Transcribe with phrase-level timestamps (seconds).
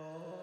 [0.00, 0.37] Oh.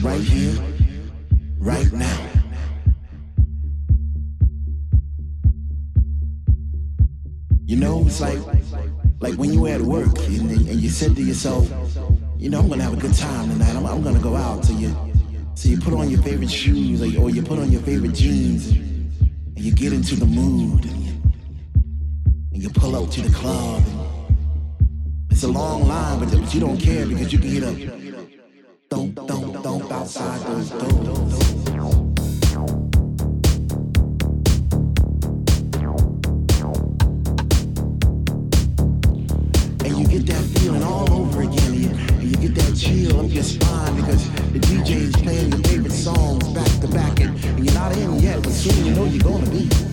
[0.00, 0.54] Right here,
[1.58, 2.26] right now.
[7.66, 8.38] You know, it's like
[9.20, 11.68] like when you were at work and, and you said to yourself,
[12.36, 13.74] you know, I'm gonna have a good time tonight.
[13.74, 14.64] I'm, I'm gonna go out.
[14.64, 14.94] So you
[15.54, 18.14] so you put on your favorite shoes or you, or you put on your favorite
[18.14, 20.77] jeans and you get into the mood
[42.88, 47.38] chill up your spine because the DJ's playing your favorite songs back to back and
[47.62, 49.87] you're not in yet, but soon you know you're gonna be.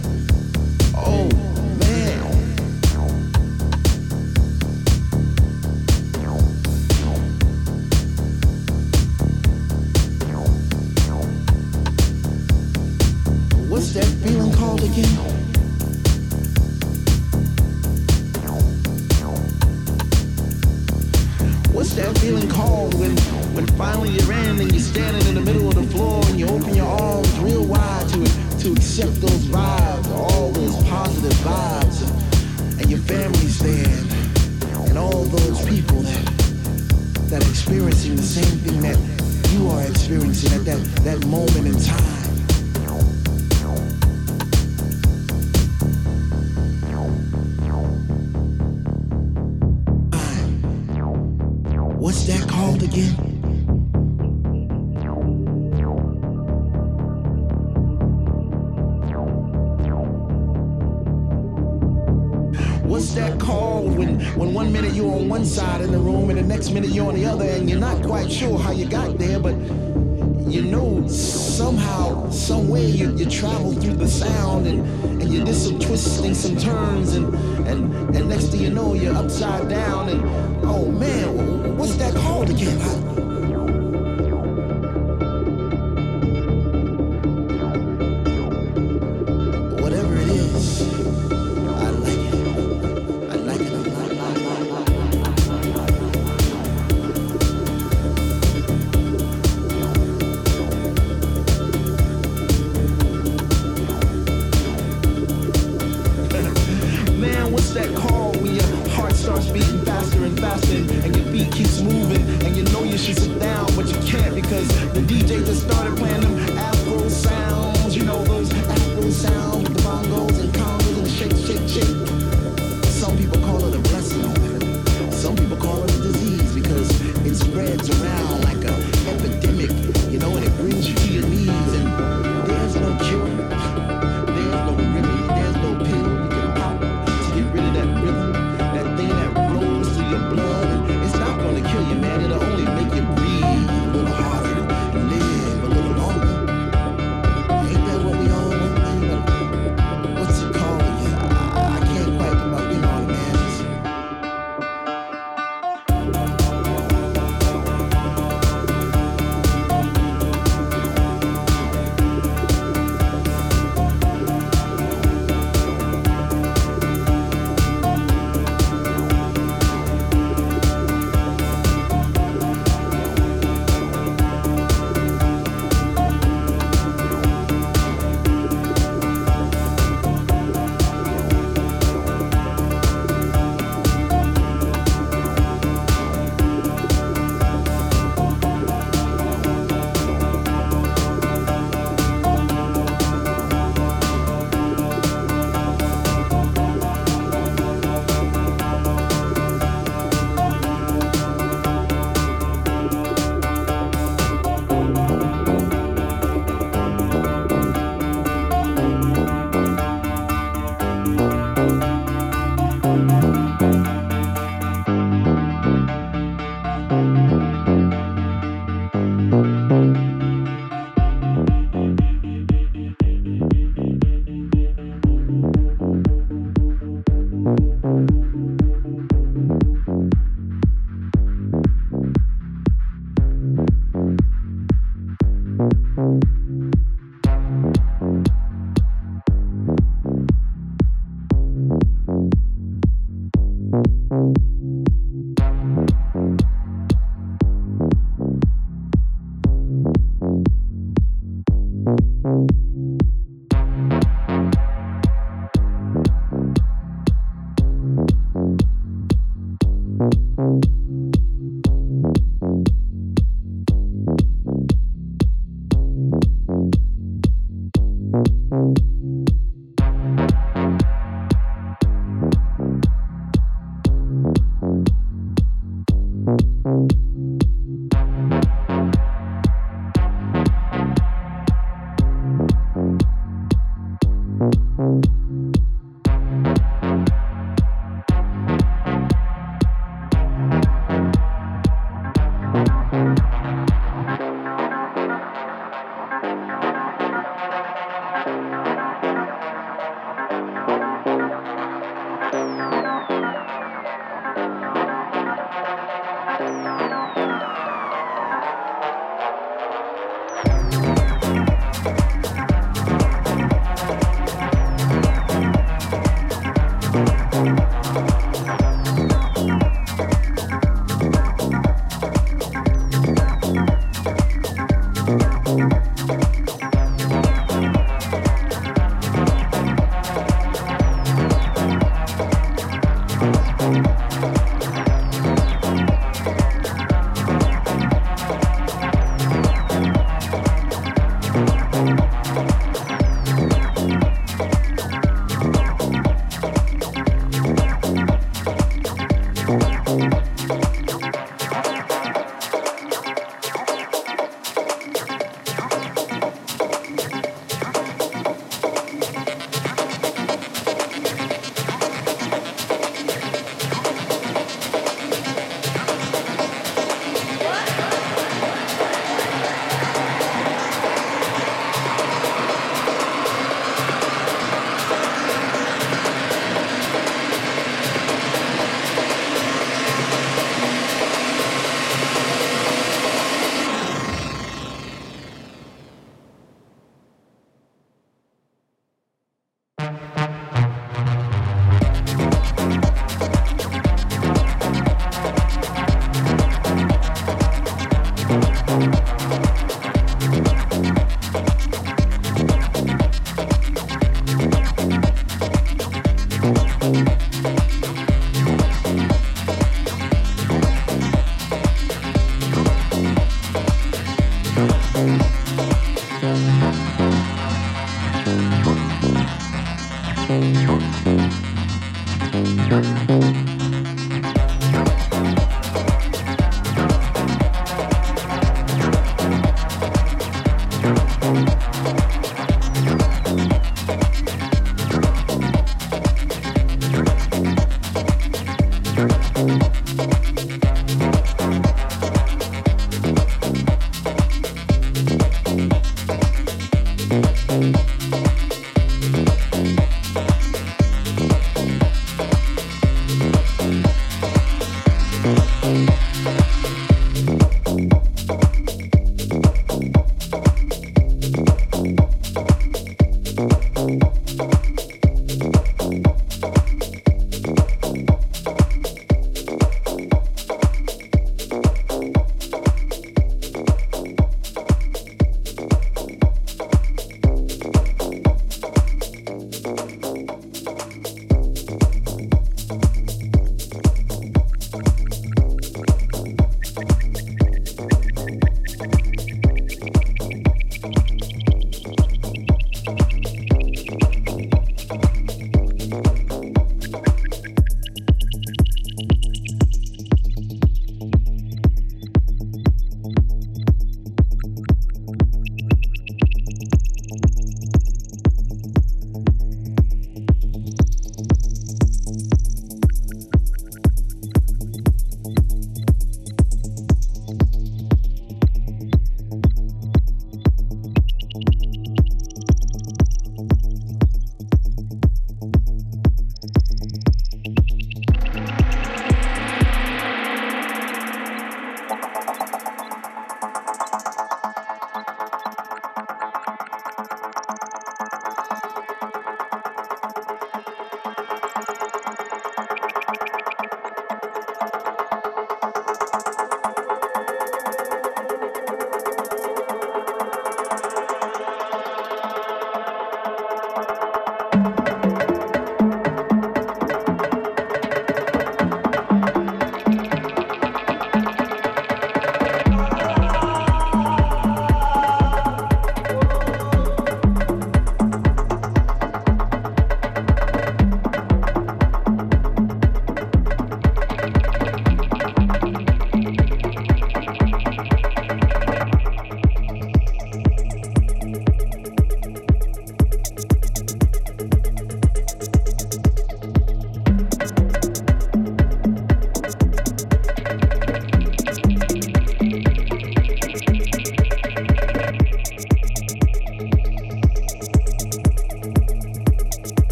[107.76, 111.82] that call when uh, your heart starts beating faster and faster and your beat keeps
[111.82, 112.15] moving.